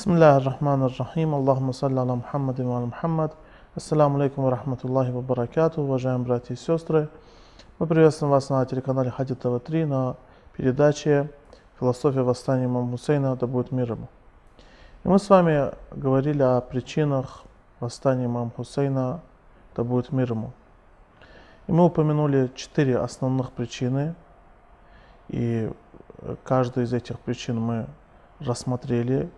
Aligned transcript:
بسم 0.00 0.12
الله 0.12 0.36
الرحمن 0.36 0.82
الرحيم 0.82 1.34
اللهم 1.34 1.72
صل 1.72 1.98
على 1.98 2.14
محمد 2.22 2.60
وعلى 2.60 2.86
محمد 2.86 3.30
Ассаламу 3.74 4.18
алейкум 4.18 4.44
ва 4.44 4.50
рахматуллахи 4.50 5.10
ва 5.10 5.20
баракату, 5.20 5.82
уважаемые 5.82 6.24
братья 6.24 6.54
и 6.54 6.56
сестры. 6.56 7.10
Мы 7.78 7.86
приветствуем 7.86 8.30
вас 8.30 8.48
на 8.50 8.64
телеканале 8.64 9.10
Хади 9.10 9.34
ТВ-3 9.34 9.86
на 9.86 10.16
передаче 10.56 11.28
«Философия 11.78 12.22
восстания 12.22 12.64
имама 12.66 12.90
Хусейна, 12.92 13.36
да 13.36 13.46
будет 13.46 13.72
мир 13.72 13.92
ему». 13.92 14.08
И 15.04 15.08
мы 15.08 15.18
с 15.18 15.28
вами 15.28 15.72
говорили 15.90 16.42
о 16.42 16.60
причинах 16.60 17.42
восстания 17.80 18.26
имама 18.26 18.52
Хусейна, 18.56 19.20
да 19.74 19.84
будет 19.84 20.12
мир 20.12 20.30
ему. 20.32 20.52
И 21.66 21.72
мы 21.72 21.84
упомянули 21.84 22.50
четыре 22.54 22.96
основных 22.96 23.50
причины, 23.50 24.14
и 25.28 25.70
каждую 26.44 26.86
из 26.86 26.92
этих 26.94 27.18
причин 27.18 27.60
мы 27.60 27.86
рассмотрели 28.38 29.28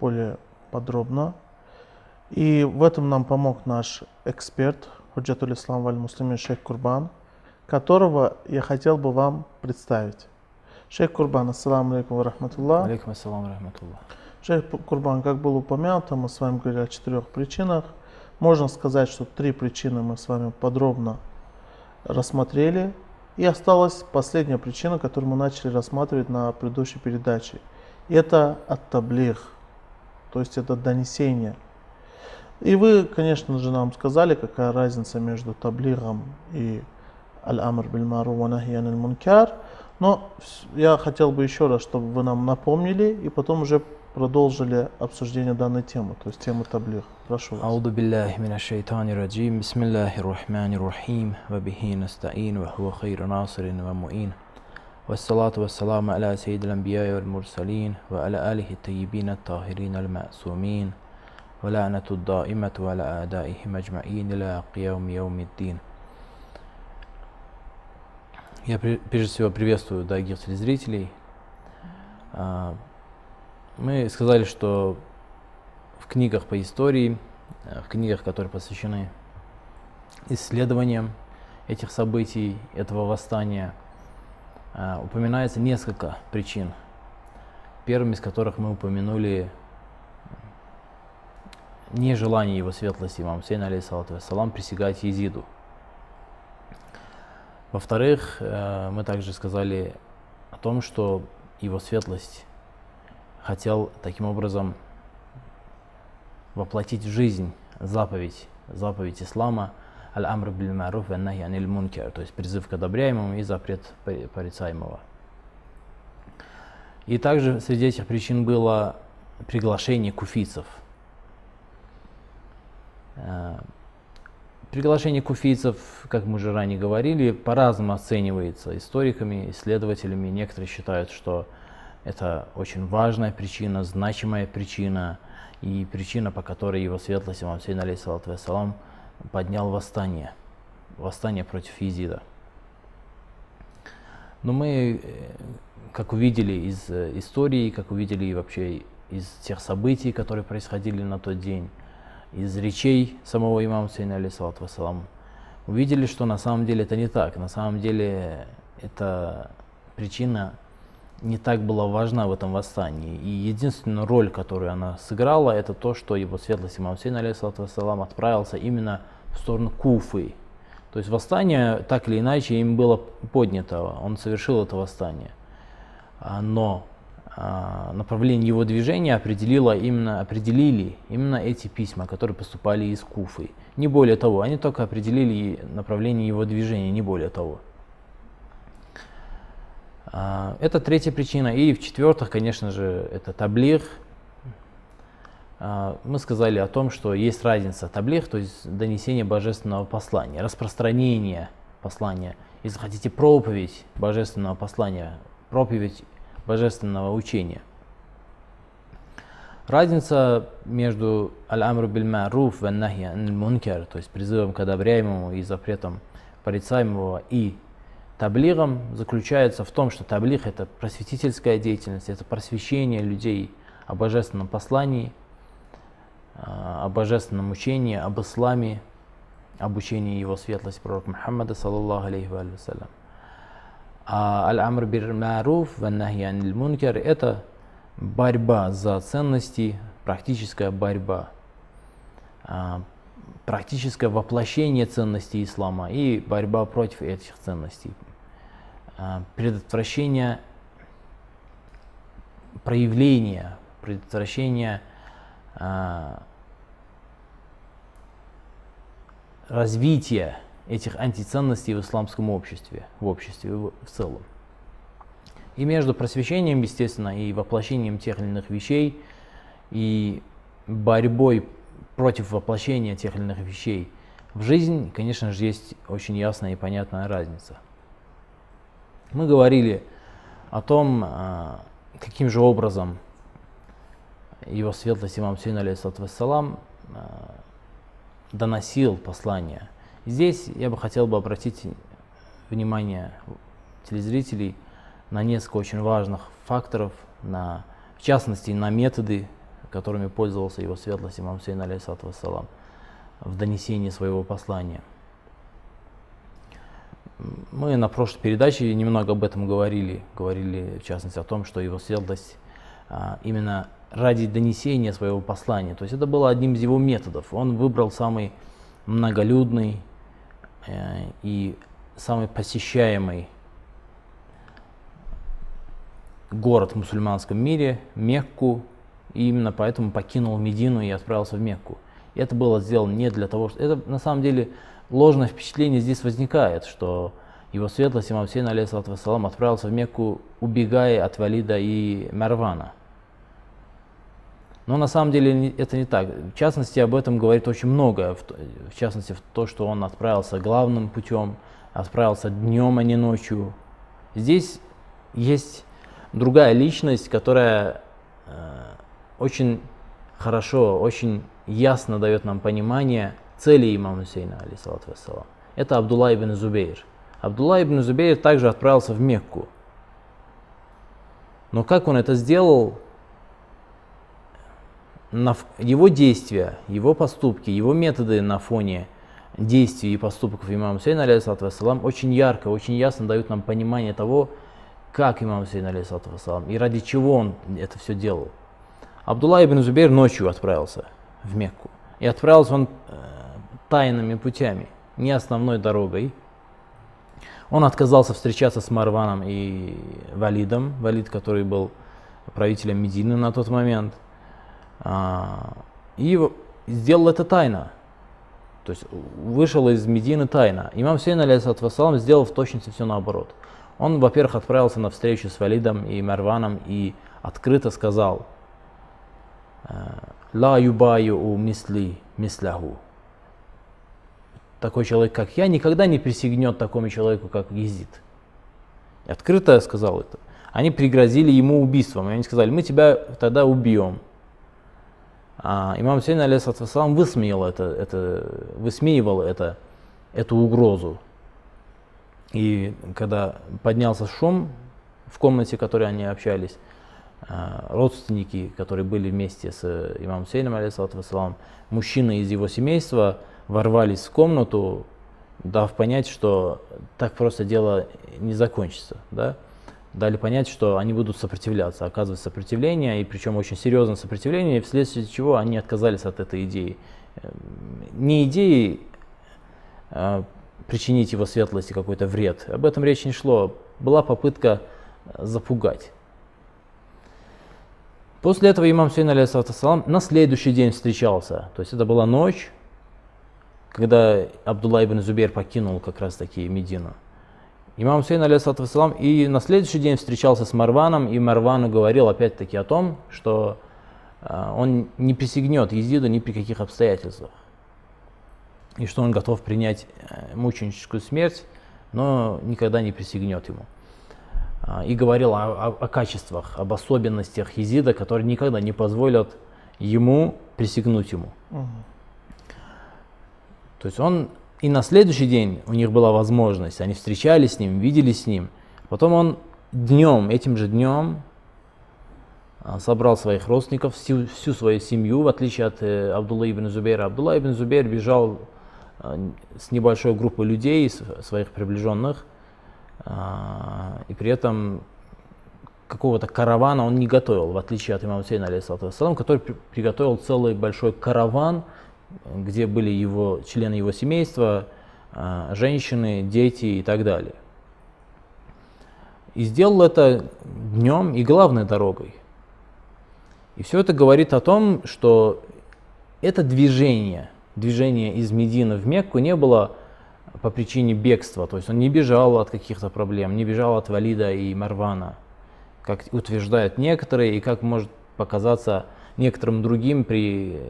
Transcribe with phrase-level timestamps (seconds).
[0.00, 0.38] более
[0.70, 1.34] подробно.
[2.30, 7.08] И в этом нам помог наш эксперт, Худжатуль Ислам Валь Муслимин Шейх Курбан,
[7.66, 10.26] которого я хотел бы вам представить.
[10.88, 12.84] Шейх Курбан, ассаламу алейкум рахматуллах.
[12.86, 13.98] Алейкум ассалам рахматуллах.
[14.42, 17.84] Шейх Курбан, как было упомянуто, мы с вами говорили о четырех причинах.
[18.38, 21.16] Можно сказать, что три причины мы с вами подробно
[22.04, 22.92] рассмотрели.
[23.36, 27.60] И осталась последняя причина, которую мы начали рассматривать на предыдущей передаче.
[28.08, 29.50] Это ат-таблих,
[30.36, 31.56] то есть это донесение.
[32.60, 36.82] И вы, конечно же, нам сказали, какая разница между таблигом и
[37.42, 39.16] аль-амр биль мару ва нахьян
[39.98, 40.28] но
[40.74, 43.80] я хотел бы еще раз, чтобы вы нам напомнили и потом уже
[44.12, 47.04] продолжили обсуждение данной темы, то есть темы таблих.
[47.28, 47.64] Прошу вас.
[47.64, 53.82] Ауду биллахи мина шайтани раджим, бисмиллахи рахмани рахим, ва бихи настаин, ва хуа хейра насирин
[53.82, 54.34] ва муин.
[55.09, 60.91] والصلاة والسلام على سيد الأنبياء والمرسلين وعلى آله الطيبين الطاهرين المعصومين
[61.63, 65.77] ولعنة الدائمة على أعدائهم أجمعين إلى قيام يوم الدين
[68.67, 71.09] Я при- прежде всего приветствую дорогих телезрителей.
[72.33, 72.75] А,
[73.77, 74.97] Мы сказали, что
[75.97, 77.17] в книгах по истории,
[77.65, 79.09] э, в книгах, которые посвящены
[80.29, 81.11] исследованиям
[81.67, 83.84] этих событий, этого восстания, а,
[85.02, 86.72] упоминается несколько причин.
[87.86, 89.50] Первым из которых мы упомянули
[91.92, 95.44] нежелание его светлости, имам Хусейн, алейхиссалату вассалам, присягать Езиду.
[97.72, 99.94] Во-вторых, э, мы также сказали
[100.50, 101.22] о том, что
[101.60, 102.44] его светлость
[103.42, 104.74] хотел таким образом
[106.54, 109.72] воплотить в жизнь заповедь, заповедь ислама
[110.16, 114.28] аль-амр биль маруф ва нахи аниль мункар, то есть призыв к одобряемому и запрет пори-
[114.28, 115.00] порицаемого.
[117.06, 118.96] И также среди этих причин было
[119.46, 120.66] приглашение куфийцев.
[123.16, 123.58] Э,
[124.70, 125.78] Приглашение куфийцев,
[126.08, 130.28] как мы уже ранее говорили, по-разному оценивается историками, исследователями.
[130.28, 131.46] Некоторые считают, что
[132.04, 135.18] это очень важная причина, значимая причина
[135.62, 138.74] и причина, по которой его светлость имам Сейн алейхиссалату вассалам
[139.32, 140.32] поднял восстание,
[140.98, 142.22] восстание против Езида.
[144.42, 145.30] Но мы, э,
[145.92, 151.40] как увидели из э, истории, как увидели вообще из тех событий, которые происходили на тот
[151.40, 151.70] день,
[152.32, 155.06] из речей самого имама Сейна алейхиссалату вассалам,
[155.66, 157.36] увидели, что на самом деле это не так.
[157.36, 158.46] На самом деле
[158.82, 159.50] эта
[159.94, 160.54] причина
[161.22, 163.16] не так была важна в этом восстании.
[163.16, 168.02] И единственная роль, которую она сыграла, это то, что его светлость имам Хусейн, алейхиссалату вассалам,
[168.02, 169.00] отправился именно
[169.36, 170.34] в сторону Куфы.
[170.92, 175.30] То есть восстание, так или иначе, им было поднято, он совершил это восстание.
[176.18, 176.86] А, Но
[177.36, 183.50] а, направление его движения определило именно, определили именно эти письма, которые поступали из Куфы.
[183.76, 187.60] Не более того, они только определили направление его движения, не более того.
[190.06, 191.54] А, Это третья причина.
[191.54, 193.82] И в-четвертых, конечно же, это таблих.
[195.58, 201.48] А, Мы сказали о том, что есть разница таблих, то есть донесение божественного послания, распространение
[201.82, 202.36] послания.
[202.62, 205.18] Если хотите проповедь божественного послания,
[205.50, 206.02] проповедь
[206.46, 207.62] божественного учения.
[209.66, 216.00] Разница между аль-амру биль маруф ва нахи мункар, то есть призывом к одобряемому и запретом
[216.44, 217.56] порицаемого, и
[218.16, 223.52] таблигом заключается в том, что таблиг это просветительская деятельность, это просвещение людей
[223.86, 225.12] о божественном послании,
[226.42, 228.80] о божественном учении, об исламе,
[229.58, 232.88] об учении его светлости пророка Мухаммада, саллаллаху алейхи ва салям.
[234.04, 237.44] А аль-амр биль маруф ва нахи аниль мункар это
[237.96, 241.30] борьба за ценности, практическая борьба,
[242.44, 242.82] а,
[243.46, 247.92] практическое воплощение ценностей ислама и борьба против этих ценностей,
[248.98, 250.40] а, предотвращение
[252.62, 254.95] проявления, предотвращение а,
[259.48, 260.38] развития
[260.68, 264.22] этих антиценностей в исламском обществе, в обществе в в целом.
[265.56, 269.00] И между просвещением, естественно, и воплощением тех или иных вещей
[269.70, 270.22] и
[270.66, 271.48] борьбой
[271.96, 273.90] против воплощения тех или иных вещей
[274.34, 277.58] в жизнь, конечно же, есть очень ясная и понятная разница.
[279.12, 279.82] Мы говорили
[280.50, 281.60] о том, а,
[281.98, 282.98] каким же образом
[284.44, 286.58] его светлость имам Сейн, алейхиссалам,
[286.94, 287.34] а,
[288.32, 289.68] доносил послание.
[290.04, 291.62] Здесь я бы хотел бы обратить
[292.50, 293.12] внимание
[293.88, 294.54] телезрителей
[295.10, 296.92] на несколько очень важных факторов,
[297.22, 297.64] на,
[297.98, 299.26] в частности на методы,
[299.70, 302.46] которыми пользовался его светлость имам Сейн, алейхиссалам,
[303.20, 304.80] в донесении своего послания.
[307.50, 311.78] Мы на прошлой передаче немного об этом говорили, говорили в частности о том, что его
[311.78, 312.36] светлость
[312.88, 317.32] а, именно ради донесения своего послания, то есть это было одним из его методов.
[317.32, 318.32] Он выбрал самый
[318.86, 319.80] многолюдный
[320.66, 321.56] э, и
[321.96, 323.28] самый посещаемый
[326.30, 328.62] город в мусульманском мире, Мекку,
[329.14, 331.78] и именно поэтому покинул Медину и отправился в Мекку.
[332.14, 333.62] И это было сделано не для того, что...
[333.62, 334.50] Это на самом деле
[334.90, 337.12] ложное впечатление здесь возникает, что
[337.52, 342.72] его светлость имам Сейн, алейхиссалам, отправился в Мекку, убегая от Валида и Марвана.
[344.66, 346.08] Но на самом деле это не так.
[346.08, 348.16] В частности, об этом говорит очень много.
[348.16, 351.36] В частности, в то, что он отправился главным путем,
[351.72, 353.54] отправился днем, а не ночью.
[354.14, 354.60] Здесь
[355.14, 355.64] есть
[356.12, 357.82] другая личность, которая
[358.26, 358.32] э,
[359.18, 359.60] очень
[360.18, 365.26] хорошо, очень ясно дает нам понимание цели имама Хусейна, алейсалату вассалам.
[365.54, 366.84] Это Абдулла ибн Зубейр.
[367.20, 369.48] Абдулла ибн Зубейр также отправился в Мекку.
[371.52, 372.78] Но как он это сделал,
[375.16, 378.86] на, его действия, его поступки, его методы на фоне
[379.36, 384.30] действий и поступков имама Хусейна, алейхиссалам, очень ярко, очень ясно дают нам понимание того,
[384.92, 388.28] как имам Хусейн, алейхиссалам, и ради чего он это все делал.
[389.04, 390.84] Абдулла ибн Зубейр ночью отправился
[391.22, 391.70] в Мекку.
[391.98, 392.94] И отправился он э,
[393.68, 396.12] тайными путями, не основной дорогой.
[397.50, 399.78] Он отказался встречаться с Марваном и
[400.12, 401.70] Валидом, Валид, который был
[402.34, 403.94] правителем Медины на тот момент.
[404.80, 405.52] А,
[405.96, 406.18] и
[406.66, 407.72] сделал это тайно.
[408.64, 410.70] То есть вышел из Медины тайно.
[410.74, 413.28] Имам Сейн, алейхиссалам, сделал в точности все наоборот.
[413.78, 418.26] Он, во-первых, отправился на встречу с Валидом и Марваном и открыто сказал,
[419.68, 419.74] э,
[420.32, 422.76] «Ла юбаю у мисли мисляху».
[424.60, 428.00] Такой человек, как я, никогда не присягнет такому человеку, как Езид.
[429.06, 430.18] Открыто сказал это.
[430.52, 432.08] Они пригрозили ему убийством.
[432.08, 434.00] И они сказали, мы тебя тогда убьем.
[435.38, 439.56] А имам Сейн, алейхиссалам, высмеял это, это, высмеивал это,
[440.12, 440.98] эту угрозу.
[442.32, 444.48] И когда поднялся шум
[445.06, 446.56] в комнате, в которой они общались,
[447.28, 449.64] а, родственники, которые были вместе с
[449.98, 451.36] имамом Сейном, алейхиссалам,
[451.70, 454.86] мужчины из его семейства ворвались в комнату,
[455.44, 456.62] дав понять, что
[456.98, 457.86] так просто дело
[458.18, 458.96] не закончится.
[459.10, 459.36] Да?
[459.96, 465.36] Дали понять, что они будут сопротивляться, оказывать сопротивление, и причем очень серьезное сопротивление, вследствие чего
[465.36, 466.76] они отказались от этой идеи.
[467.22, 467.32] Эм,
[467.94, 468.80] не идеи
[469.90, 470.24] а,
[470.66, 472.44] причинить его светлости какой-то вред.
[472.46, 473.56] Об этом речи не шло.
[473.80, 474.60] Была попытка
[475.06, 475.90] э, запугать.
[478.20, 481.48] После этого имам Сейн алейхиссалам на следующий день встречался.
[481.56, 482.50] То есть это была ночь,
[483.70, 486.92] когда Абдулла ибн Зубейр покинул как раз таки Медину.
[487.78, 492.64] Имам Сейн алейхиссалам и на следующий день встречался с Марваном, и Марвану говорил опять-таки о
[492.64, 493.58] том, что
[494.22, 497.30] э, он не присягнет Езиду ни при каких обстоятельствах
[498.78, 501.44] и что он готов принять э, мученическую смерть,
[501.92, 503.64] но никогда не присягнет ему.
[504.62, 509.36] А, и говорил о, о, о качествах, об особенностях Езида, которые никогда не позволят
[509.78, 511.30] ему присягнуть ему.
[511.50, 511.68] Угу.
[513.80, 514.30] То есть он
[514.66, 518.48] и на следующий день у них была возможность, они встречались с ним, виделись с ним.
[518.88, 519.38] Потом он
[519.70, 521.22] днем, этим же днем
[522.64, 527.04] а, собрал своих родственников, всю, всю свою семью, в отличие от э, Абдулла ибн Зубейра.
[527.04, 528.40] Абдулла ибн Зубейр бежал
[528.98, 529.16] а,
[529.56, 532.26] с небольшой группой людей, своих приближенных,
[533.04, 534.82] а, и при этом
[535.86, 538.48] какого-то каравана он не готовил, в отличие от имама Сейна,
[539.14, 539.38] который
[539.70, 541.62] приготовил целый большой караван,
[542.24, 544.68] где были его, члены его семейства,
[545.12, 547.34] а, женщины, дети и так далее.
[549.34, 552.14] И сделал это днем и главной дорогой.
[553.56, 555.42] И все это говорит о том, что
[556.20, 559.72] это движение– движения из Медины в Мекку не было
[560.42, 564.32] по причине бегства, то есть он не бежал от каких-то проблем, не бежал от Валида
[564.32, 565.16] и Марвана,
[565.82, 568.86] как утверждают некоторые, и как может показаться
[569.16, 570.60] некоторым другим при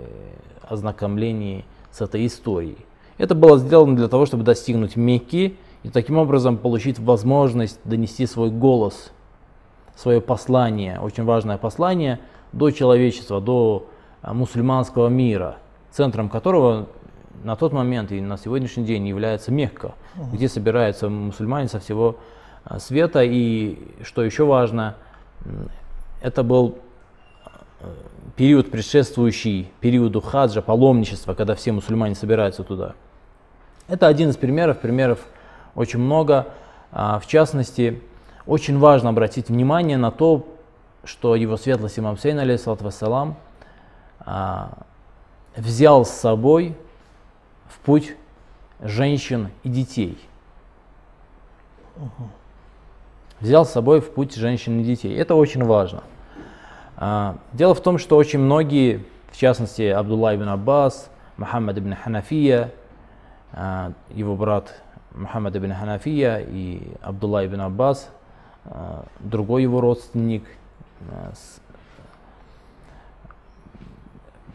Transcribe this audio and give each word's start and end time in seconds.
ознакомлении 0.69 1.65
с 1.91 2.01
этой 2.01 2.27
историей. 2.27 2.79
Это 3.19 3.35
было 3.35 3.59
сделано 3.59 3.97
для 3.97 4.09
того, 4.09 4.27
чтобы 4.27 4.45
достигнуть 4.45 4.97
Мекки 4.97 5.57
и 5.83 5.89
таким 5.89 6.19
образом 6.19 6.59
получить 6.59 6.99
возможность 6.99 7.81
донести 7.85 8.27
свой 8.27 8.51
голос, 8.51 9.13
свое 9.95 10.21
послание, 10.21 11.01
очень 11.01 11.25
важное 11.25 11.57
послание, 11.57 12.21
до 12.53 12.71
человечества, 12.71 13.41
до 13.41 13.87
а, 14.23 14.35
мусульманского 14.35 15.09
мира, 15.09 15.57
центром 15.91 16.29
которого 16.29 16.89
на 17.45 17.57
тот 17.57 17.73
момент 17.73 18.13
и 18.13 18.21
на 18.21 18.37
сегодняшний 18.37 18.85
день 18.85 19.07
является 19.07 19.53
Мекка, 19.53 19.95
угу. 20.17 20.37
где 20.37 20.49
собираются 20.49 21.09
мусульмане 21.09 21.69
со 21.69 21.81
всего 21.81 22.17
а, 22.65 22.79
света. 22.79 23.23
И 23.23 23.79
что 24.03 24.23
еще 24.23 24.45
важно, 24.45 24.97
это 26.21 26.43
был 26.43 26.79
период, 28.37 28.71
предшествующий 28.71 29.71
периоду 29.81 30.21
хаджа, 30.21 30.63
паломничества, 30.63 31.35
когда 31.35 31.55
все 31.55 31.73
мусульмане 31.73 32.15
собираются 32.15 32.63
туда. 32.65 32.95
Это 33.89 34.07
один 34.07 34.31
из 34.31 34.37
примеров, 34.37 34.81
примеров 34.81 35.21
очень 35.75 36.01
много. 36.01 36.49
В 36.91 37.23
частности, 37.27 38.03
очень 38.47 38.79
важно 38.79 39.11
обратить 39.11 39.49
внимание 39.49 39.97
на 39.97 40.11
то, 40.11 40.47
что 41.05 41.35
его 41.37 41.57
светлость 41.57 41.99
имам 41.99 42.19
Сейн, 42.19 42.39
алейхиссалату 42.39 42.85
вассалам, 42.85 43.37
взял 45.57 46.05
с 46.05 46.11
собой 46.11 46.75
в 47.69 47.79
путь 47.81 48.17
женщин 48.81 49.51
и 49.63 49.69
детей. 49.69 50.19
Взял 53.41 53.65
с 53.65 53.71
собой 53.71 54.01
в 54.01 54.11
путь 54.11 54.35
женщин 54.35 54.81
и 54.81 54.85
детей. 54.85 55.17
Это 55.17 55.35
очень 55.35 55.65
важно. 55.65 56.03
А, 56.97 57.37
дело 57.53 57.75
в 57.75 57.83
том, 57.83 57.99
что 57.99 58.17
очень 58.17 58.39
многие, 58.39 59.05
в 59.31 59.37
частности 59.37 59.83
Абдулла 59.83 60.35
ибн 60.35 60.49
Аббас, 60.49 61.11
Мухаммад 61.37 61.79
ибн 61.79 61.95
Ханафия, 61.95 62.73
а, 63.53 63.93
его 64.11 64.35
брат 64.35 64.83
Мухаммад 65.13 65.55
ибн 65.57 65.73
Ханафия 65.75 66.39
и 66.39 66.95
Абдулла 67.03 67.45
ибн 67.47 67.61
Аббас, 67.61 68.09
а, 68.65 69.05
другой 69.21 69.63
его 69.63 69.81
родственник, 69.81 70.45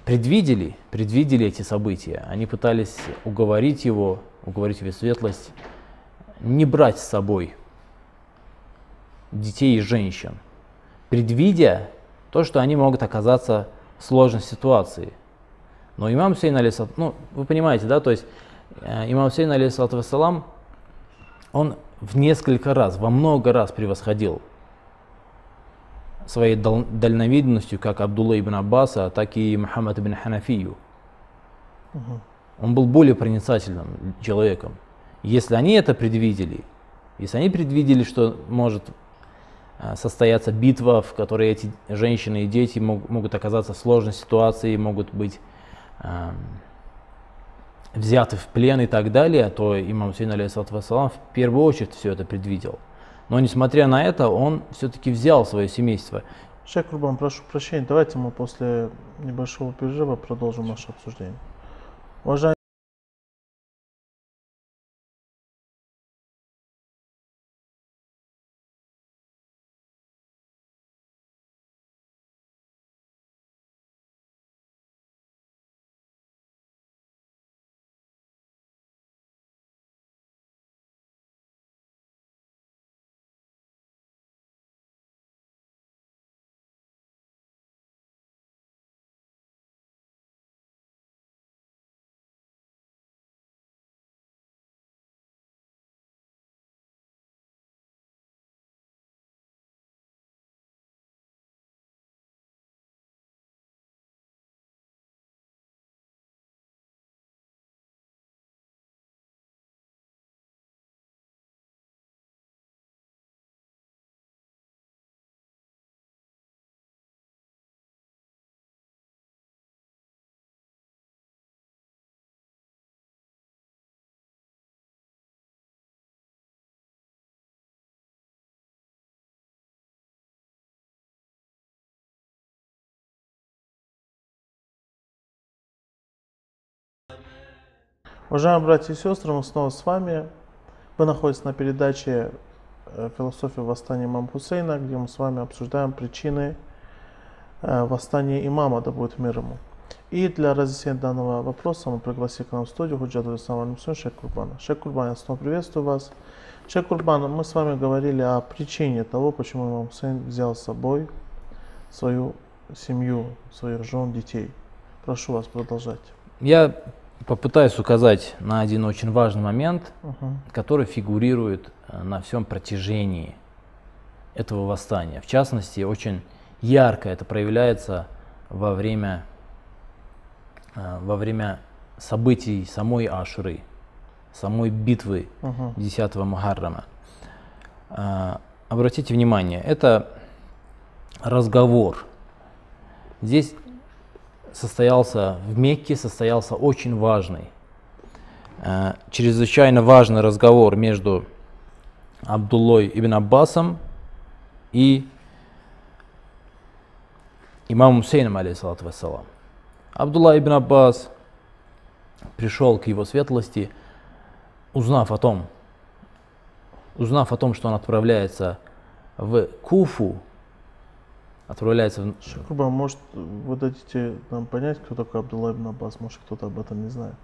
предвидели, 0.04 0.76
предвидели 0.90 1.46
эти 1.46 1.62
события. 1.62 2.26
Они 2.28 2.48
пытались 2.48 2.98
уговорить 3.24 3.86
его, 3.86 4.20
уговорить 4.46 4.82
его 4.82 4.92
светлость, 4.92 5.52
не 6.40 6.66
брать 6.66 6.98
с 6.98 7.04
собой 7.04 7.54
детей 9.32 9.78
и 9.78 9.80
женщин, 9.80 10.40
предвидя 11.10 11.92
то, 12.32 12.44
что 12.44 12.60
они 12.60 12.76
могут 12.76 13.04
оказаться 13.04 13.68
в 13.98 14.04
сложной 14.04 14.42
ситуации. 14.42 15.14
Но 15.98 16.12
имам 16.12 16.36
Сейн, 16.36 16.58
ну, 16.98 17.14
вы 17.34 17.46
понимаете, 17.46 17.86
да, 17.86 18.00
то 18.00 18.10
есть 18.10 18.26
э, 18.82 19.12
имам 19.12 19.30
Сейн, 19.30 19.52
алейхиссалам, 19.52 20.46
он 21.52 21.76
в 22.00 22.18
несколько 22.18 22.74
раз, 22.74 22.98
во 22.98 23.10
много 23.10 23.54
раз 23.54 23.72
превосходил 23.72 24.42
своей 26.26 26.56
дальновидностью 26.56 27.78
как 27.78 28.00
Абдулла 28.00 28.40
ибн 28.40 28.56
Аббаса, 28.56 29.10
так 29.10 29.36
и 29.36 29.58
Мухаммад 29.58 30.00
ибн 30.00 30.16
Ханафию. 30.16 30.78
Угу. 31.94 32.20
Он 32.62 32.76
был 32.76 32.86
более 32.86 33.16
проницательным 33.16 34.16
человеком. 34.22 34.76
Если 35.24 35.56
они 35.56 35.74
это 35.74 35.94
предвидели, 35.94 36.64
если 37.18 37.38
они 37.38 37.50
предвидели, 37.50 38.04
что 38.04 38.38
может 38.48 38.84
состояться 39.96 40.52
битва, 40.52 41.02
в 41.02 41.14
которой 41.14 41.50
эти 41.50 41.72
женщины 41.90 42.44
и 42.44 42.48
дети 42.48 42.80
мог, 42.80 43.10
могут 43.10 43.36
оказаться 43.36 43.74
в 43.74 43.78
сложной 43.78 44.14
ситуации, 44.14 44.76
могут 44.76 45.14
быть 45.14 45.40
э, 46.00 46.32
взяты 47.94 48.38
в 48.38 48.48
плен 48.48 48.82
и 48.82 48.88
так 48.88 49.12
далее, 49.12 49.50
то 49.50 49.80
имам 49.80 50.14
Сейн, 50.14 50.32
алейхиссалату 50.32 50.76
в 50.80 51.34
первую 51.34 51.64
очередь 51.64 51.94
все 51.94 52.12
это 52.12 52.26
предвидел. 52.26 52.80
Но 53.30 53.40
несмотря 53.40 53.88
на 53.88 54.04
это, 54.04 54.30
он 54.30 54.64
все-таки 54.72 55.12
взял 55.12 55.46
свое 55.46 55.68
семейство. 55.68 56.24
Шейх 56.66 56.88
Курбан, 56.88 57.18
прошу 57.18 57.44
прощения, 57.52 57.86
давайте 57.88 58.18
мы 58.18 58.32
после 58.32 58.90
небольшого 59.20 59.74
перерыва 59.74 60.16
продолжим 60.16 60.68
наше 60.68 60.90
обсуждение. 60.90 61.38
Уважаемые 62.24 62.61
Уважаемые 138.32 138.66
братья 138.66 138.94
и 138.94 138.96
сестры, 138.96 139.34
мы 139.34 139.44
снова 139.44 139.70
с 139.72 139.86
вами. 139.86 140.26
Вы 140.98 141.06
находитесь 141.06 141.44
на 141.44 141.52
передаче 141.52 142.32
э, 142.86 143.10
«Философия 143.18 143.60
восстания 143.60 144.06
имама 144.06 144.30
Хусейна», 144.30 144.80
где 144.80 144.96
мы 144.96 145.10
с 145.10 145.20
вами 145.20 145.42
обсуждаем 145.42 145.92
причины 145.92 146.56
э, 147.62 147.84
восстания 147.84 148.48
имама, 148.48 148.80
да 148.80 148.92
будет 148.92 149.20
мир 149.20 149.40
ему. 149.40 149.58
И 150.12 150.30
для 150.30 150.54
разъяснения 150.54 150.98
данного 150.98 151.42
вопроса 151.42 151.90
мы 151.90 152.00
пригласили 152.00 152.48
к 152.48 152.54
нам 152.54 152.64
в 152.64 152.70
студию 152.70 153.00
Худжаду 153.00 153.36
Исламу 153.36 153.76
Шейх 153.76 154.14
Курбана. 154.14 154.58
Шейх 154.62 154.80
Курбан, 154.80 155.10
я 155.10 155.16
снова 155.18 155.38
приветствую 155.38 155.84
вас. 155.84 156.14
Шейх 156.70 156.88
Курбан, 156.88 157.30
мы 157.30 157.44
с 157.44 157.54
вами 157.54 157.78
говорили 157.78 158.22
о 158.22 158.40
причине 158.40 159.04
того, 159.04 159.34
почему 159.34 159.70
имам 159.70 159.88
Хусейн 159.90 160.24
взял 160.30 160.56
с 160.56 160.62
собой 160.62 161.10
свою 161.90 162.34
семью, 162.74 163.26
своих 163.52 163.84
жен, 163.84 164.14
детей. 164.14 164.52
Прошу 165.04 165.34
вас 165.34 165.48
продолжать. 165.48 166.00
Я 166.40 166.74
попытаюсь 167.26 167.78
указать 167.80 168.36
на 168.40 168.62
один 168.62 168.86
очень 168.86 169.12
важный 169.12 169.42
момент, 169.42 169.94
угу. 170.04 170.38
который 170.52 170.86
фигурирует 170.86 171.72
э, 171.88 172.02
на 172.04 172.22
всем 172.22 172.46
протяжении 172.46 173.36
этого 174.34 174.66
восстания. 174.66 175.22
В 175.22 175.28
частности, 175.28 175.82
очень 175.82 176.22
ярко 176.62 177.10
это 177.10 177.26
проявляется 177.26 178.08
во 178.50 178.74
время, 178.74 179.26
э, 180.76 181.00
во 181.02 181.16
время 181.16 181.60
событий 181.98 182.66
самой 182.66 183.06
Ашуры, 183.06 183.62
самой 184.34 184.70
битвы 184.70 185.28
угу. 185.42 185.74
10 185.78 186.16
Мухаррама. 186.16 186.86
Э, 187.90 188.38
обратите 188.70 189.14
внимание, 189.14 189.62
это 189.62 190.10
разговор. 191.22 192.06
Здесь 193.22 193.54
состоялся 194.54 195.38
в 195.48 195.58
Мекке, 195.58 195.96
состоялся 195.96 196.56
очень 196.56 196.98
важный, 196.98 197.50
э, 198.60 198.94
чрезвычайно 199.10 199.82
важный 199.82 200.22
разговор 200.22 200.76
между 200.76 201.26
Абдуллой 202.26 202.92
ибн 202.94 203.16
Аббасом 203.16 203.80
и 204.72 205.08
имамом 207.68 208.04
Хусейном, 208.04 208.38
алейхиссалату 208.38 208.86
вассалам. 208.86 209.26
Абдулла 209.94 210.38
ибн 210.38 210.54
Аббас 210.54 211.10
пришел 212.38 212.78
к 212.78 212.88
его 212.88 213.06
светлости, 213.06 213.72
узнав 214.74 215.12
о 215.12 215.18
том, 215.18 215.48
узнав 216.96 217.32
о 217.32 217.38
том, 217.38 217.54
что 217.54 217.68
он 217.68 217.74
отправляется 217.74 218.60
в 219.18 219.48
Куфу 219.62 220.18
отправляется 221.52 222.02
в... 222.02 222.14
Шакурба, 222.22 222.70
может, 222.70 222.98
вы 223.14 223.56
дадите 223.58 224.16
нам 224.30 224.46
понять, 224.46 224.80
кто 224.80 224.96
такой 224.96 225.20
Абдулла 225.20 225.52
ибн 225.52 225.68
Аббас? 225.68 226.00
Может, 226.00 226.20
кто-то 226.26 226.46
об 226.48 226.58
этом 226.58 226.82
не 226.82 226.90
знает. 226.90 227.16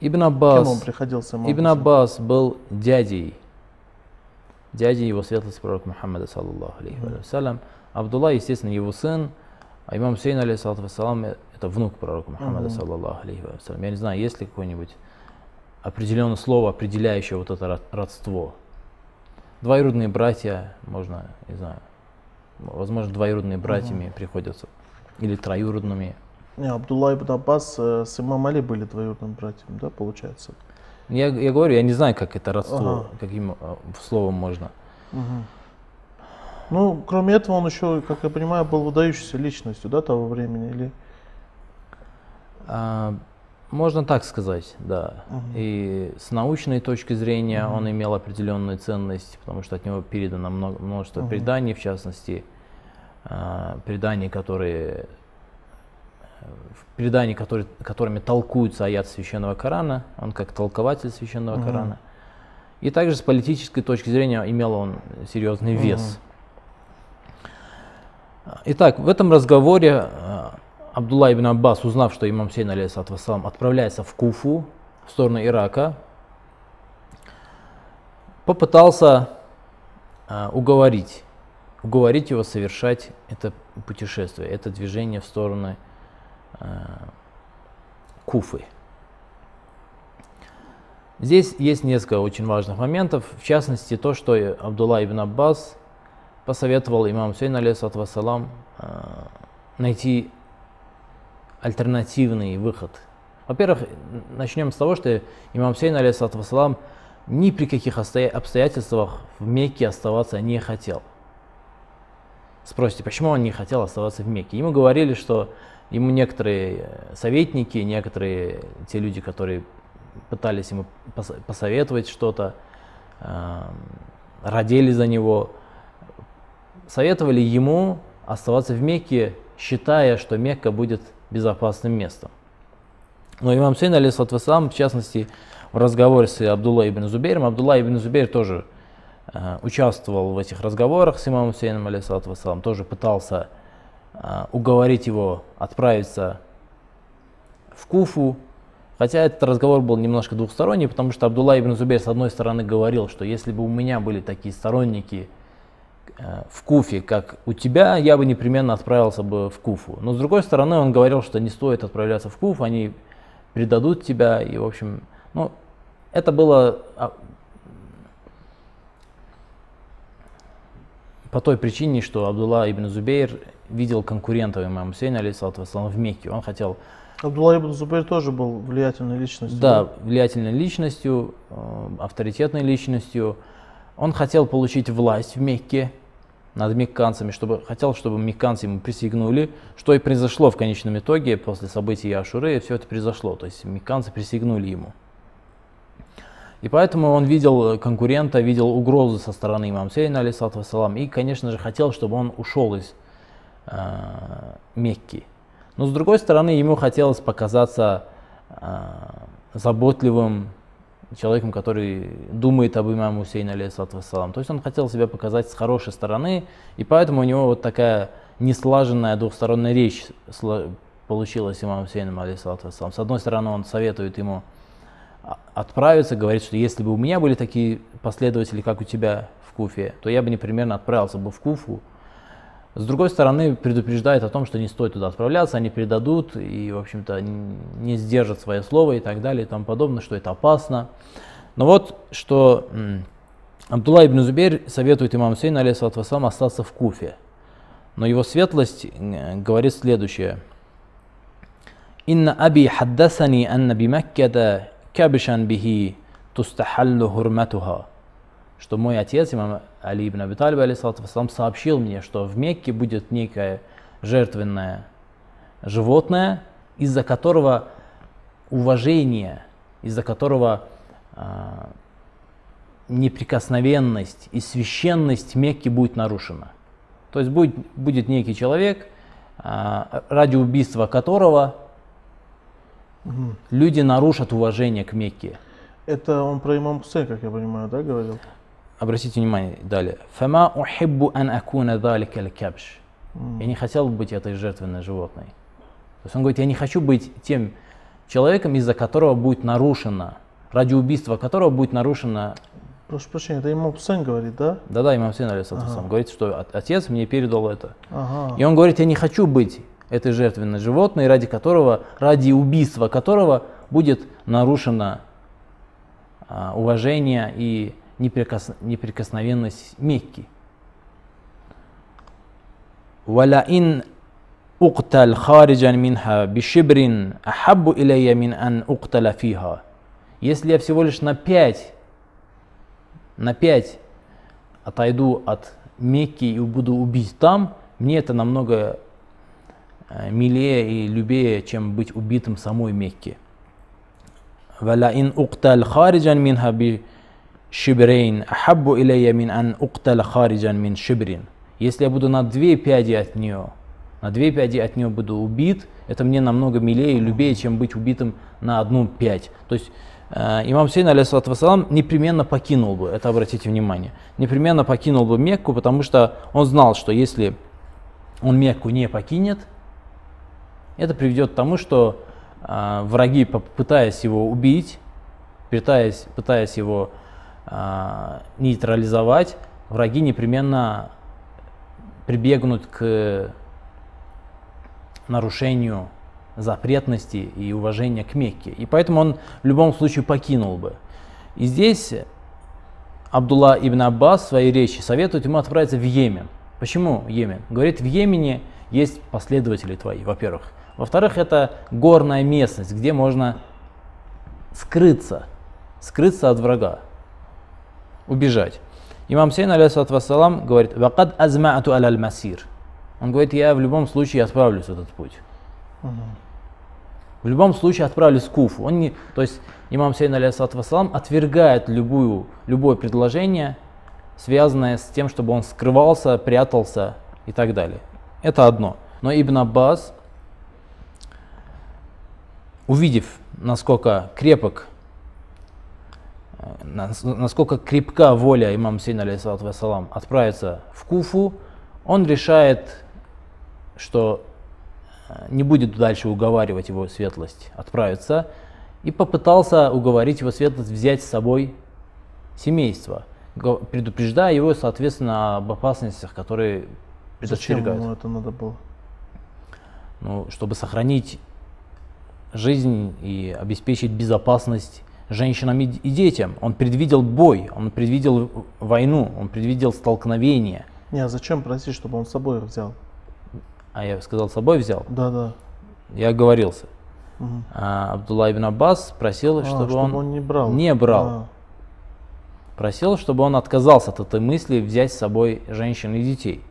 Ибн 0.00 0.14
Кем 0.14 0.22
он 0.22 0.32
Аббас, 0.34 0.80
приходился? 0.82 1.36
Ибн? 1.36 1.66
Аббас 1.66 2.20
был 2.20 2.58
дядей, 2.70 3.34
дядей 4.72 5.06
его 5.06 5.22
светлости 5.22 5.60
пророка 5.60 5.88
Мухаммада, 5.88 6.26
саллаллаху 6.28 6.74
алейхи 6.80 7.00
вассалям. 7.00 7.58
Абдулла, 7.92 8.32
естественно, 8.32 8.70
его 8.70 8.92
сын, 8.92 9.30
а 9.86 9.96
имам 9.96 10.14
Хусейн, 10.14 10.38
алейхиссалату 10.38 10.82
вассалам, 10.82 11.24
это 11.24 11.68
внук 11.68 11.94
пророка 11.94 12.30
Мухаммада, 12.30 12.70
саллаллаху 12.70 13.20
алейхи 13.22 13.42
вассалям. 13.42 13.82
Я 13.82 13.90
не 13.90 13.96
знаю, 13.96 14.20
есть 14.20 14.40
ли 14.40 14.46
какое-нибудь 14.46 14.94
определенное 15.82 16.36
слово, 16.36 16.70
определяющее 16.70 17.36
вот 17.36 17.50
это 17.50 17.66
род- 17.66 17.82
родство. 17.90 18.54
Двоюродные 19.60 20.08
братья, 20.08 20.74
можно, 20.86 21.26
не 21.48 21.54
знаю, 21.56 21.78
возможно, 22.58 23.12
двоюродные 23.12 23.58
братьями 23.58 24.12
приходятся. 24.14 24.66
Или 25.18 25.36
троюродными. 25.36 26.14
Не, 26.56 26.68
Абдулла 26.68 27.14
ибн 27.14 27.32
Аббас 27.32 27.76
э, 27.78 28.04
с 28.06 28.20
имам 28.20 28.46
Али 28.46 28.60
были 28.60 28.84
двоюродными 28.84 29.32
братьями, 29.32 29.78
да, 29.80 29.88
получается? 29.88 30.52
Я, 31.08 31.28
я 31.28 31.52
говорю, 31.52 31.74
я 31.74 31.82
не 31.82 31.92
знаю, 31.92 32.14
как 32.14 32.36
это 32.36 32.52
родство, 32.52 32.78
Ага. 32.78 33.06
каким 33.20 33.52
э, 33.52 33.74
словом 34.00 34.34
можно. 34.34 34.70
Мгм. 35.12 35.44
Ну, 36.70 37.02
кроме 37.06 37.34
этого, 37.34 37.56
он 37.56 37.66
еще, 37.66 38.00
как 38.02 38.18
я 38.22 38.30
понимаю, 38.30 38.64
был 38.64 38.82
выдающейся 38.82 39.36
личностью, 39.36 39.90
да, 39.90 40.00
того 40.00 40.26
времени, 40.28 40.70
или... 40.70 40.92
А, 42.66 43.14
можно 43.72 44.04
так 44.04 44.22
сказать, 44.22 44.76
да. 44.78 45.24
Мгм. 45.30 45.52
И 45.54 46.14
с 46.18 46.30
научной 46.30 46.80
точки 46.80 47.14
зрения 47.14 47.64
Мгм. 47.64 47.74
он 47.74 47.90
имел 47.90 48.14
определенную 48.14 48.78
ценность, 48.78 49.38
потому 49.40 49.62
что 49.62 49.76
от 49.76 49.86
него 49.86 50.02
передано 50.02 50.50
много, 50.50 50.80
множество 50.80 51.20
Мгм. 51.22 51.30
преданий, 51.30 51.74
в 51.74 51.80
частности, 51.80 52.44
а, 53.24 53.78
преданий, 53.84 54.28
которые 54.28 55.06
э, 56.40 56.44
преданий, 56.96 57.34
которые, 57.34 57.66
которыми 57.82 58.18
толкуются 58.18 58.84
аят 58.84 59.06
священного 59.06 59.54
Корана, 59.54 60.04
он 60.18 60.32
как 60.32 60.52
толкователь 60.52 61.10
священного 61.10 61.56
Мгм. 61.56 61.64
Корана. 61.64 61.98
И 62.82 62.90
также 62.90 63.16
с 63.16 63.22
политической 63.22 63.80
точки 63.80 64.10
зрения 64.10 64.42
имел 64.50 64.72
он 64.72 64.96
серьезный 65.32 65.74
вес. 65.76 66.18
Итак, 68.64 68.98
в 68.98 69.08
этом 69.08 69.32
разговоре 69.32 70.04
э, 70.10 70.31
Абдулла 70.92 71.32
ибн 71.32 71.46
Аббас, 71.46 71.84
узнав, 71.84 72.12
что 72.12 72.28
имам 72.28 72.50
Сейн 72.50 72.70
вассалам, 73.08 73.46
отправляется 73.46 74.04
в 74.04 74.14
Куфу, 74.14 74.66
в 75.06 75.10
сторону 75.10 75.42
Ирака, 75.42 75.94
попытался 78.44 79.30
э, 80.28 80.48
уговорить, 80.52 81.24
уговорить 81.82 82.30
его 82.30 82.42
совершать 82.42 83.10
это 83.30 83.54
путешествие, 83.86 84.48
это 84.48 84.68
движение 84.68 85.20
в 85.20 85.24
сторону 85.24 85.76
э, 86.60 86.66
Куфы. 88.26 88.66
Здесь 91.20 91.54
есть 91.58 91.84
несколько 91.84 92.18
очень 92.18 92.44
важных 92.44 92.76
моментов, 92.76 93.24
в 93.38 93.44
частности 93.44 93.96
то, 93.96 94.12
что 94.12 94.34
Абдулла 94.60 95.02
ибн 95.02 95.20
Аббас 95.20 95.74
посоветовал 96.44 97.08
имаму 97.08 97.32
Сейн 97.32 97.56
вассалам 97.94 98.50
э, 98.78 98.86
найти 99.78 100.30
альтернативный 101.62 102.58
выход. 102.58 102.90
Во-первых, 103.46 103.88
начнем 104.36 104.72
с 104.72 104.76
того, 104.76 104.96
что 104.96 105.22
имам 105.52 105.74
Сейн 105.74 105.96
алейхиссалату 105.96 106.38
вассалам 106.38 106.76
ни 107.26 107.50
при 107.50 107.66
каких 107.66 107.98
обстоя- 107.98 108.28
обстоятельствах 108.28 109.20
в 109.38 109.46
Мекке 109.46 109.88
оставаться 109.88 110.40
не 110.40 110.58
хотел. 110.58 111.02
Спросите, 112.64 113.02
почему 113.04 113.30
он 113.30 113.42
не 113.42 113.50
хотел 113.50 113.82
оставаться 113.82 114.22
в 114.22 114.28
Мекке? 114.28 114.58
Ему 114.58 114.72
говорили, 114.72 115.14
что 115.14 115.52
ему 115.90 116.10
некоторые 116.10 116.88
советники, 117.14 117.78
некоторые 117.78 118.64
те 118.88 118.98
люди, 118.98 119.20
которые 119.20 119.64
пытались 120.30 120.70
ему 120.70 120.84
пос- 121.14 121.40
посоветовать 121.46 122.08
что-то, 122.08 122.54
э, 123.20 123.62
родили 124.42 124.90
за 124.90 125.06
него, 125.06 125.50
советовали 126.86 127.40
ему 127.40 127.98
оставаться 128.26 128.74
в 128.74 128.82
Мекке, 128.82 129.34
считая, 129.58 130.16
что 130.16 130.36
Мекка 130.38 130.70
будет 130.70 131.02
безопасным 131.32 131.92
местом. 131.92 132.30
Но 133.40 133.54
имам 133.54 133.74
Сейн, 133.74 133.94
алейхиссалату 133.94 134.36
вассалам, 134.36 134.70
в 134.70 134.74
частности, 134.74 135.26
в 135.72 135.78
разговоре 135.78 136.28
с 136.28 136.40
Абдулла 136.40 136.88
ибн 136.88 137.08
Зубейром, 137.08 137.44
Абдулла 137.44 137.80
ибн 137.80 137.98
Зубейр 137.98 138.28
тоже 138.28 138.64
э, 139.32 139.58
участвовал 139.62 140.32
в 140.34 140.38
этих 140.38 140.60
разговорах 140.60 141.18
с 141.18 141.26
имамом 141.26 141.54
Сейном, 141.54 141.86
алейхиссалату 141.86 142.30
вассалам, 142.30 142.60
тоже 142.60 142.84
пытался 142.84 143.48
э, 144.14 144.44
уговорить 144.52 145.06
его 145.06 145.44
отправиться 145.58 146.40
в 147.74 147.86
Куфу, 147.86 148.36
Хотя 149.02 149.24
этот 149.24 149.42
разговор 149.42 149.80
был 149.80 149.96
немножко 149.96 150.36
двухсторонний, 150.36 150.86
потому 150.86 151.10
что 151.10 151.26
Абдулла 151.26 151.58
ибн 151.58 151.74
Зубейр 151.74 152.00
с 152.00 152.06
одной 152.06 152.30
стороны 152.30 152.62
говорил, 152.62 153.08
что 153.08 153.24
если 153.24 153.50
бы 153.50 153.64
у 153.64 153.66
меня 153.66 153.98
были 153.98 154.20
такие 154.20 154.54
сторонники 154.54 155.28
в 156.50 156.62
Куфе, 156.62 157.00
как 157.00 157.36
у 157.46 157.52
тебя, 157.52 157.96
я 157.96 158.16
бы 158.16 158.26
непременно 158.26 158.74
отправился 158.74 159.22
бы 159.22 159.50
в 159.50 159.58
Куфу. 159.58 159.98
Но 160.00 160.12
с 160.12 160.18
другой 160.18 160.42
стороны, 160.42 160.76
он 160.76 160.92
говорил, 160.92 161.22
что 161.22 161.40
не 161.40 161.48
стоит 161.48 161.84
отправляться 161.84 162.28
в 162.28 162.36
Куф, 162.36 162.60
они 162.60 162.92
предадут 163.54 164.04
тебя, 164.04 164.40
и 164.40 164.56
в 164.56 164.64
общем, 164.64 165.02
ну, 165.34 165.50
это 166.12 166.32
было 166.32 166.82
а, 166.96 167.12
по 171.30 171.40
той 171.40 171.56
причине, 171.56 172.02
что 172.02 172.26
Абдулла 172.26 172.70
ибн 172.70 172.86
Зубейр 172.86 173.40
видел 173.68 174.02
конкурентов 174.02 174.66
имама 174.66 174.92
Хусейна, 174.92 175.20
вассалам, 175.22 175.88
в 175.88 175.98
Мекке. 175.98 176.30
Он 176.30 176.42
хотел 176.42 176.76
Абдулла 177.22 177.56
ибн 177.56 177.72
Зубейр 177.72 178.04
тоже 178.04 178.32
был 178.32 178.58
влиятельной 178.58 179.16
личностью. 179.16 179.60
да, 179.60 179.88
влиятельной 180.02 180.52
личностью, 180.52 181.34
э, 181.50 181.88
авторитетной 182.00 182.62
личностью. 182.62 183.36
Он 184.02 184.12
хотел 184.12 184.46
получить 184.46 184.90
власть 184.90 185.36
в 185.36 185.40
Мекке 185.40 185.92
над 186.56 186.74
мекканцами, 186.74 187.30
чтобы, 187.30 187.62
хотел, 187.64 187.94
чтобы 187.94 188.18
мекканцы 188.18 188.66
ему 188.66 188.80
присягнули, 188.80 189.48
что 189.76 189.94
и 189.94 190.00
произошло 190.00 190.50
в 190.50 190.56
конечном 190.56 190.98
итоге 190.98 191.36
после 191.36 191.68
событий 191.68 192.12
Ашуры, 192.12 192.58
все 192.58 192.74
это 192.74 192.88
произошло, 192.88 193.36
то 193.36 193.46
есть 193.46 193.64
мекканцы 193.64 194.10
присягнули 194.10 194.66
ему. 194.66 194.92
И 196.62 196.68
поэтому 196.68 197.12
он 197.12 197.26
видел 197.26 197.78
конкурента, 197.78 198.40
видел 198.40 198.70
угрозы 198.70 199.20
со 199.20 199.30
стороны 199.30 199.70
имама 199.70 199.88
Сейна, 199.88 200.18
алейсалату 200.18 200.58
вассалам, 200.58 200.96
и, 200.96 201.06
конечно 201.06 201.52
же, 201.52 201.58
хотел, 201.58 201.92
чтобы 201.92 202.16
он 202.16 202.34
ушел 202.36 202.74
из 202.74 202.94
э, 203.66 203.76
Мекки. 204.74 205.24
Но 205.76 205.86
с 205.86 205.92
другой 205.92 206.18
стороны, 206.18 206.50
ему 206.50 206.74
хотелось 206.74 207.20
показаться 207.20 208.06
э, 208.48 208.82
заботливым 209.54 210.48
человеком, 211.16 211.52
который 211.52 212.10
думает 212.32 212.76
об 212.76 212.88
имаме 212.88 213.20
Хусейне, 213.20 213.52
алейхиссалату 213.52 213.96
вассалам. 213.96 214.32
То 214.32 214.40
есть 214.40 214.50
он 214.50 214.60
хотел 214.60 214.88
себя 214.88 215.06
показать 215.06 215.48
с 215.48 215.54
хорошей 215.54 215.92
стороны, 215.92 216.44
и 216.76 216.84
поэтому 216.84 217.20
у 217.20 217.24
него 217.24 217.46
вот 217.46 217.62
такая 217.62 218.10
неслаженная 218.38 219.16
двухсторонняя 219.16 219.74
речь 219.74 220.06
получилась 221.06 221.62
имамом 221.62 221.86
Хусейном, 221.86 222.18
алейхиссалату 222.18 222.66
вассалам. 222.66 222.92
С 222.92 222.98
одной 222.98 223.18
стороны, 223.18 223.50
он 223.50 223.64
советует 223.64 224.18
ему 224.18 224.42
а- 225.22 225.38
отправиться, 225.54 226.16
говорит, 226.16 226.42
что 226.42 226.56
если 226.56 226.82
бы 226.82 226.92
у 226.92 226.96
меня 226.96 227.20
были 227.20 227.34
такие 227.34 227.80
последователи, 228.02 228.60
как 228.60 228.80
у 228.80 228.84
тебя 228.84 229.28
в 229.48 229.52
Куфе, 229.52 229.94
то 230.00 230.10
я 230.10 230.22
бы 230.22 230.30
непременно 230.30 230.74
отправился 230.74 231.18
бы 231.18 231.30
в 231.30 231.38
Куфу, 231.40 231.80
с 232.74 232.86
другой 232.86 233.10
стороны, 233.10 233.54
предупреждает 233.54 234.24
о 234.24 234.30
том, 234.30 234.46
что 234.46 234.58
не 234.58 234.66
стоит 234.66 234.94
туда 234.94 235.08
отправляться, 235.08 235.58
они 235.58 235.68
предадут 235.68 236.36
и, 236.36 236.72
в 236.72 236.78
общем-то, 236.78 237.20
не 237.20 237.96
сдержат 237.96 238.40
свое 238.40 238.62
слово 238.62 238.92
и 238.92 239.00
так 239.00 239.20
далее 239.20 239.44
и 239.44 239.46
тому 239.46 239.64
подобное, 239.66 240.00
что 240.00 240.16
это 240.16 240.30
опасно. 240.30 240.88
Но 241.54 241.66
вот, 241.66 241.98
что 242.12 242.68
Абдулла 243.68 244.06
ибн 244.06 244.20
Зубейр 244.20 244.62
советует 244.68 245.14
имаму 245.14 245.36
Сейну, 245.36 245.60
алейхиссалату 245.60 246.00
вассалам, 246.00 246.24
остаться 246.24 246.62
в 246.62 246.72
Куфе. 246.72 247.16
Но 247.96 248.06
его 248.06 248.22
светлость 248.22 248.86
говорит 248.96 249.74
следующее. 249.74 250.38
«Инна 252.06 252.34
аби 252.38 252.66
хаддасани 252.66 253.44
анна 253.44 253.74
би 253.74 253.86
Маккада 253.86 254.70
кабишан 254.94 255.46
бихи 255.46 255.96
тустахаллу 256.32 257.06
хурматуха» 257.08 257.86
что 258.62 258.76
мой 258.76 258.96
отец, 258.96 259.34
имам 259.34 259.60
Али 259.80 260.08
ибн 260.08 260.20
Аби 260.20 260.34
Талиб, 260.34 260.60
алейхиссалату 260.60 261.02
вассалам, 261.02 261.28
сообщил 261.28 261.80
мне, 261.80 262.00
что 262.00 262.26
в 262.26 262.38
Мекке 262.38 262.72
будет 262.72 263.10
некое 263.10 263.60
жертвенное 264.02 264.86
животное, 265.62 266.44
из-за 266.78 267.02
которого 267.02 267.68
уважение, 268.50 269.42
из-за 269.82 270.04
которого 270.04 270.68
а, 271.16 271.70
неприкосновенность 272.88 274.28
и 274.30 274.38
священность 274.38 275.34
Мекки 275.34 275.68
будет 275.68 275.96
нарушена. 275.96 276.52
То 277.10 277.18
есть 277.18 277.32
будет, 277.32 277.56
будет 277.74 278.06
некий 278.06 278.34
человек, 278.34 278.86
а, 279.38 280.04
ради 280.08 280.36
убийства 280.36 280.86
которого 280.86 281.56
Мгм. 283.04 283.36
люди 283.50 283.80
нарушат 283.80 284.32
уважение 284.32 284.84
к 284.84 284.92
Мекке. 284.92 285.36
Это 285.86 286.22
он 286.22 286.38
про 286.38 286.56
имам 286.56 286.78
Хусейн, 286.80 287.08
как 287.08 287.24
я 287.24 287.30
понимаю, 287.30 287.68
да, 287.68 287.82
говорил? 287.82 288.20
Обратите 288.82 289.20
внимание 289.20 289.58
далее. 289.62 289.98
Фама 290.14 290.50
ухиббу 290.56 291.12
ан 291.14 291.30
акуна 291.30 291.78
далика 291.78 292.28
кабш. 292.30 292.80
Я 293.38 293.46
не 293.46 293.54
хотел 293.54 293.88
бы 293.88 293.94
быть 293.98 294.12
этой 294.12 294.34
жертвенной 294.34 294.82
животной. 294.82 295.26
То 295.26 296.06
есть 296.06 296.16
он 296.16 296.22
говорит, 296.22 296.40
я 296.40 296.46
не 296.46 296.54
хочу 296.54 296.80
быть 296.80 297.12
тем 297.22 297.52
человеком, 298.08 298.56
из-за 298.56 298.74
которого 298.74 299.14
будет 299.14 299.44
нарушено, 299.44 300.14
ради 300.50 300.74
убийства 300.74 301.16
которого 301.16 301.50
будет 301.50 301.72
нарушено 301.72 302.34
Прошу 302.88 303.08
прощения, 303.08 303.38
это 303.38 303.48
ему 303.48 303.72
сын 303.76 304.02
говорит, 304.02 304.34
да? 304.36 304.58
Да-да, 304.68 304.94
имам 304.96 305.12
Хусейн 305.12 305.30
Ага. 305.30 305.82
говорит, 305.88 306.10
что 306.10 306.38
от- 306.40 306.54
отец 306.54 306.88
мне 306.90 307.06
передал 307.06 307.48
это. 307.48 307.74
Ага. 307.90 308.34
И 308.36 308.44
он 308.44 308.54
говорит, 308.54 308.80
я 308.80 308.84
не 308.84 308.96
хочу 308.96 309.26
быть 309.26 309.60
этой 309.88 310.12
жертвенной 310.12 310.58
животной, 310.58 311.06
ради 311.06 311.26
которого, 311.26 311.84
ради 312.00 312.32
убийства 312.32 312.88
которого 312.88 313.44
будет 313.70 314.02
нарушено 314.26 314.98
а, 316.28 316.52
уважение 316.54 317.32
и 317.34 317.74
неприкосновенность 318.01 319.75
Мекки. 319.79 320.25
ولئن 323.07 323.83
أقتل 324.61 325.15
خارجا 325.15 325.71
منها 325.71 326.25
بشبر 326.25 327.09
أحب 327.27 327.69
إلي 327.69 328.15
من 328.15 328.33
أن 328.33 328.63
أقتل 328.69 329.13
فيها. 329.13 329.63
Если 330.19 330.51
я 330.51 330.57
всего 330.57 330.83
лишь 330.83 331.01
на 331.01 331.15
пять, 331.15 331.73
на 333.17 333.33
пять 333.33 333.79
отойду 334.63 335.21
от 335.25 335.53
Мекки 335.77 336.25
и 336.25 336.39
буду 336.39 336.73
убить 336.73 337.15
там, 337.19 337.53
мне 337.77 337.99
это 337.99 338.13
намного 338.13 338.79
э, 339.89 340.09
милее 340.09 340.69
и 340.69 340.87
любее, 340.87 341.43
чем 341.43 341.75
быть 341.75 341.95
убитым 341.95 342.35
в 342.35 342.39
самой 342.39 342.73
Мекке. 342.73 343.17
ولئن 344.61 345.13
أقتل 345.17 345.63
خارجا 345.63 346.13
منها 346.13 346.51
шибрейн 347.52 348.24
ахаббу 348.26 348.76
илейя 348.76 349.12
мин 349.12 349.30
ан 349.30 349.56
укталя 349.60 350.02
хариджан 350.02 350.58
мин 350.58 350.74
шибрин. 350.74 351.26
Если 351.58 351.84
я 351.84 351.90
буду 351.90 352.08
на 352.08 352.22
две 352.22 352.56
пяди 352.56 352.94
от 352.94 353.14
нее, 353.14 353.50
на 354.00 354.10
две 354.10 354.32
пяди 354.32 354.58
от 354.58 354.74
нее 354.74 354.88
буду 354.88 355.16
убит, 355.16 355.68
это 355.86 356.02
мне 356.02 356.20
намного 356.20 356.60
милее 356.60 356.94
и 356.94 357.00
любее, 357.00 357.34
чем 357.34 357.58
быть 357.58 357.76
убитым 357.76 358.14
на 358.40 358.58
одну 358.58 358.86
пять. 358.86 359.30
То 359.48 359.54
есть 359.54 359.70
э, 360.10 360.40
имам 360.46 360.68
Сейн, 360.70 360.88
алейсалат 360.88 361.28
вассалам, 361.28 361.66
непременно 361.68 362.24
покинул 362.24 362.74
бы, 362.74 362.88
это 362.88 363.10
обратите 363.10 363.50
внимание, 363.50 363.92
непременно 364.16 364.64
покинул 364.64 365.04
бы 365.04 365.18
Мекку, 365.18 365.52
потому 365.52 365.82
что 365.82 366.16
он 366.32 366.46
знал, 366.46 366.74
что 366.74 366.90
если 366.90 367.36
он 368.22 368.38
Мекку 368.38 368.70
не 368.70 368.88
покинет, 368.88 369.38
это 370.78 370.94
приведет 370.94 371.32
к 371.32 371.34
тому, 371.34 371.58
что 371.58 372.02
э, 372.40 372.80
враги, 372.84 373.26
пытаясь 373.26 374.02
его 374.04 374.26
убить, 374.26 374.78
пытаясь, 375.50 376.06
пытаясь 376.16 376.56
его 376.56 376.90
нейтрализовать, 378.38 379.36
враги 379.68 380.00
непременно 380.00 380.90
прибегнут 382.06 382.66
к 382.66 383.32
нарушению 385.08 385.88
запретности 386.36 387.16
и 387.16 387.52
уважения 387.52 388.04
к 388.04 388.14
Мекке. 388.14 388.50
И 388.50 388.66
поэтому 388.66 389.00
он 389.00 389.18
в 389.42 389.46
любом 389.46 389.74
случае 389.74 390.02
покинул 390.04 390.56
бы. 390.56 390.76
И 391.36 391.46
здесь 391.46 391.92
Абдулла 393.10 393.58
ибн 393.60 393.82
Аббас 393.82 394.22
в 394.22 394.28
своей 394.28 394.52
речи 394.52 394.80
советует 394.80 395.24
ему 395.24 395.38
отправиться 395.38 395.76
в 395.76 395.82
Йемен. 395.82 396.28
Почему 396.60 397.04
Йемен? 397.08 397.42
Говорит, 397.50 397.80
в 397.80 397.84
Йемене 397.84 398.40
есть 398.70 399.02
последователи 399.02 399.76
твои, 399.76 400.04
во-первых. 400.04 400.52
Во-вторых, 400.76 401.18
это 401.18 401.56
горная 401.70 402.22
местность, 402.22 402.72
где 402.72 402.94
можно 402.94 403.38
скрыться, 404.54 405.26
скрыться 405.80 406.30
от 406.30 406.40
врага, 406.40 406.80
убежать. 408.06 408.60
Имам 409.08 409.30
Сейн, 409.30 409.50
вассалам, 409.50 410.46
говорит, 410.46 410.76
«Вакад 410.76 411.18
азма'ату 411.18 411.72
аль 411.72 411.98
масир». 411.98 412.46
Он 413.00 413.10
говорит, 413.10 413.32
я 413.32 413.54
в 413.54 413.60
любом 413.60 413.88
случае 413.88 414.22
отправлюсь 414.22 414.66
в 414.66 414.70
этот 414.70 414.88
путь. 414.88 415.18
В 417.22 417.28
любом 417.28 417.54
случае 417.54 417.86
отправлюсь 417.86 418.24
в 418.24 418.30
Куфу. 418.30 418.64
Он 418.64 418.80
не, 418.80 418.94
то 419.14 419.22
есть 419.22 419.40
имам 419.70 419.94
Сейн, 419.94 420.14
алейхиссалату 420.14 420.56
вассалам, 420.56 420.90
отвергает 420.94 421.68
любую, 421.68 422.26
любое 422.46 422.76
предложение, 422.76 423.56
связанное 424.16 424.76
с 424.76 424.82
тем, 424.82 425.08
чтобы 425.08 425.32
он 425.32 425.42
скрывался, 425.42 426.18
прятался 426.18 426.94
и 427.26 427.32
так 427.32 427.54
далее. 427.54 427.80
Это 428.22 428.46
одно. 428.46 428.76
Но 429.02 429.12
Ибн 429.12 429.38
Аббас, 429.38 429.92
увидев, 432.66 433.18
насколько 433.36 434.10
крепок, 434.14 434.68
насколько 436.64 437.58
крепка 437.58 438.14
воля 438.14 438.54
имама 438.54 438.78
Сейна, 438.78 439.02
алейхиссалату 439.02 439.44
вассалам, 439.44 439.88
отправиться 439.90 440.60
в 440.72 440.84
Куфу, 440.84 441.34
он 441.84 442.06
решает, 442.06 442.84
что 443.76 444.24
э, 445.08 445.26
не 445.30 445.42
будет 445.42 445.76
дальше 445.76 446.08
уговаривать 446.08 446.68
его 446.68 446.88
светлость 446.88 447.50
отправиться, 447.54 448.28
и 448.82 448.90
попытался 448.90 449.70
уговорить 449.70 450.20
его 450.20 450.30
светлость 450.30 450.70
взять 450.70 451.02
с 451.02 451.06
собой 451.06 451.54
семейство, 452.36 453.04
предупреждая 453.70 454.34
его, 454.34 454.54
соответственно, 454.54 455.36
об 455.36 455.52
опасностях, 455.52 456.14
которые 456.14 456.60
Зачем 457.20 457.58
предостерегают. 457.58 457.82
ему 457.82 457.92
это 457.92 458.08
надо 458.08 458.30
было? 458.32 458.56
Ну, 460.00 460.26
чтобы 460.30 460.56
сохранить 460.56 461.20
жизнь 462.32 462.94
и 463.02 463.36
обеспечить 463.38 463.92
безопасность 463.92 464.82
женщинам 465.12 465.60
и, 465.60 465.66
детям. 465.66 466.34
Он 466.40 466.54
предвидел 466.54 467.02
бой, 467.02 467.50
он 467.54 467.70
предвидел 467.70 468.30
войну, 468.60 469.10
он 469.18 469.28
предвидел 469.28 469.72
столкновение. 469.72 470.66
Не, 470.90 471.00
а 471.00 471.08
зачем 471.08 471.42
просить, 471.42 471.74
чтобы 471.74 471.98
он 471.98 472.06
с 472.06 472.10
собой 472.10 472.40
взял? 472.40 472.74
А 473.72 473.84
я 473.84 474.00
сказал, 474.02 474.28
с 474.28 474.32
собой 474.32 474.58
взял. 474.58 474.84
Да, 474.88 475.10
да. 475.10 475.32
Я 475.94 476.08
оговорился. 476.10 476.66
Мгм. 477.18 477.44
А 477.54 477.92
Абдулла 477.94 478.30
ибн 478.32 478.46
Аббас 478.46 478.94
просил, 478.98 479.38
А, 479.38 479.44
чтобы, 479.44 479.74
он, 479.74 480.10
не 480.10 480.20
брал. 480.20 480.50
не 480.50 480.74
брал. 480.74 481.06
А, 481.06 481.26
просил, 482.56 482.96
чтобы 482.96 483.24
он 483.24 483.36
отказался 483.36 483.90
от 483.90 484.00
этой 484.00 484.20
мысли 484.20 484.60
взять 484.60 484.92
с 484.92 484.98
собой 484.98 485.42
женщин 485.48 485.94
и 485.94 486.02
детей. 486.02 486.42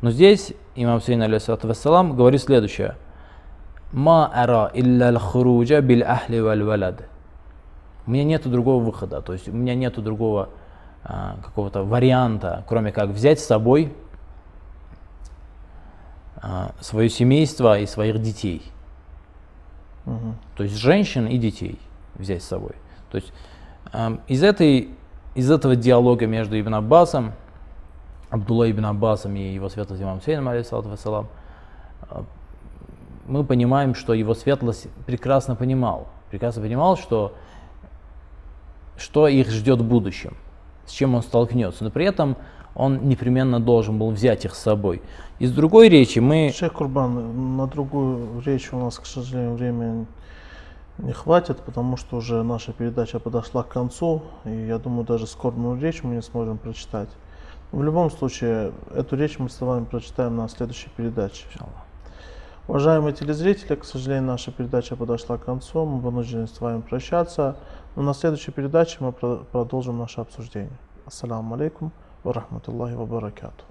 Но 0.00 0.10
здесь 0.10 0.52
имам 0.74 1.00
Сейн 1.00 1.22
вассалам 1.62 2.16
говорит 2.16 2.42
следующее. 2.42 2.96
Ма 3.92 4.30
ара 4.32 4.70
илля 4.74 5.18
хуруджа 5.18 5.80
бил 5.80 6.02
ахли 6.06 6.40
валь 6.40 6.62
валад. 6.62 7.08
У 8.08 8.10
меня 8.10 8.24
нет 8.24 8.50
другого 8.50 8.82
выхода, 8.82 9.20
то 9.20 9.34
есть 9.34 9.48
у 9.48 9.52
меня 9.52 9.74
нет 9.74 10.02
другого 10.02 10.48
а, 11.04 11.36
какого-то 11.44 11.84
варианта, 11.84 12.64
кроме 12.66 12.90
как 12.90 13.10
взять 13.10 13.38
с 13.38 13.44
собой 13.44 13.92
а, 16.36 16.72
свое 16.80 17.10
семейство 17.10 17.78
и 17.78 17.84
своих 17.84 18.22
детей. 18.22 18.62
мгм. 20.06 20.36
То 20.56 20.62
есть 20.62 20.76
женщин 20.76 21.26
и 21.26 21.36
детей 21.36 21.78
взять 22.14 22.42
с 22.42 22.46
собой. 22.46 22.72
То 23.10 23.16
есть 23.16 23.30
эм, 23.92 24.22
из, 24.26 24.42
этой, 24.42 24.88
из 25.34 25.50
этого 25.50 25.76
диалога 25.76 26.26
между 26.26 26.58
Ибн 26.58 26.76
Аббасом, 26.76 27.34
Абдулла 28.30 28.70
ибн 28.70 28.86
Аббасом 28.86 29.36
и 29.36 29.52
его 29.52 29.68
светлость 29.68 30.02
имам 30.02 30.22
Сейном, 30.22 30.48
алейхиссалату 30.48 30.88
вассалам, 30.88 31.28
э, 32.08 32.22
мы 33.26 33.44
понимаем, 33.44 33.94
что 33.94 34.14
его 34.14 34.32
светлость 34.32 34.88
прекрасно 35.04 35.56
понимал, 35.56 36.08
прекрасно 36.30 36.62
понимал, 36.62 36.96
что, 36.96 37.34
что 38.98 39.28
их 39.28 39.48
ждет 39.50 39.80
в 39.80 39.84
будущем, 39.84 40.36
с 40.86 40.92
чем 40.92 41.14
он 41.14 41.22
столкнется. 41.22 41.84
Но 41.84 41.90
при 41.90 42.04
этом 42.04 42.36
он 42.74 43.08
непременно 43.08 43.60
должен 43.60 43.98
был 43.98 44.10
взять 44.10 44.44
их 44.44 44.54
с 44.54 44.58
собой. 44.58 45.02
Из 45.38 45.52
другой 45.52 45.88
речи 45.88 46.18
мы... 46.18 46.52
Шейх 46.54 46.74
Курбан, 46.74 47.56
на 47.56 47.66
другую 47.66 48.42
речь 48.44 48.72
у 48.72 48.78
нас, 48.78 48.98
к 48.98 49.06
сожалению, 49.06 49.54
времени 49.54 50.06
не 50.98 51.12
хватит, 51.12 51.58
потому 51.58 51.96
что 51.96 52.16
уже 52.16 52.42
наша 52.42 52.72
передача 52.72 53.20
подошла 53.20 53.62
к 53.62 53.68
концу, 53.68 54.22
и 54.44 54.50
я 54.50 54.78
думаю, 54.78 55.04
даже 55.04 55.26
скорбную 55.26 55.80
речь 55.80 56.02
мы 56.02 56.16
не 56.16 56.22
сможем 56.22 56.58
прочитать. 56.58 57.08
В 57.70 57.82
любом 57.82 58.10
случае, 58.10 58.72
эту 58.94 59.16
речь 59.16 59.38
мы 59.38 59.48
с 59.48 59.60
вами 59.60 59.84
прочитаем 59.84 60.36
на 60.36 60.48
следующей 60.48 60.90
передаче. 60.96 61.44
Уважаемые 62.66 63.14
телезрители, 63.14 63.76
к 63.76 63.84
сожалению, 63.84 64.26
наша 64.26 64.50
передача 64.52 64.96
подошла 64.96 65.38
к 65.38 65.44
концу, 65.44 65.84
мы 65.86 66.00
вынуждены 66.00 66.46
с 66.46 66.60
вами 66.60 66.80
прощаться, 66.80 67.56
но 67.98 68.04
на 68.04 68.14
следующей 68.14 68.52
передаче 68.52 68.98
мы 69.00 69.10
про- 69.10 69.38
продолжим 69.38 69.98
наше 69.98 70.20
обсуждение. 70.20 70.78
Ассаламу 71.04 71.56
алейкум 71.56 71.90
ва 72.22 72.32
рахматуллахи 72.32 72.94
ва 72.94 73.06
баракату. 73.06 73.64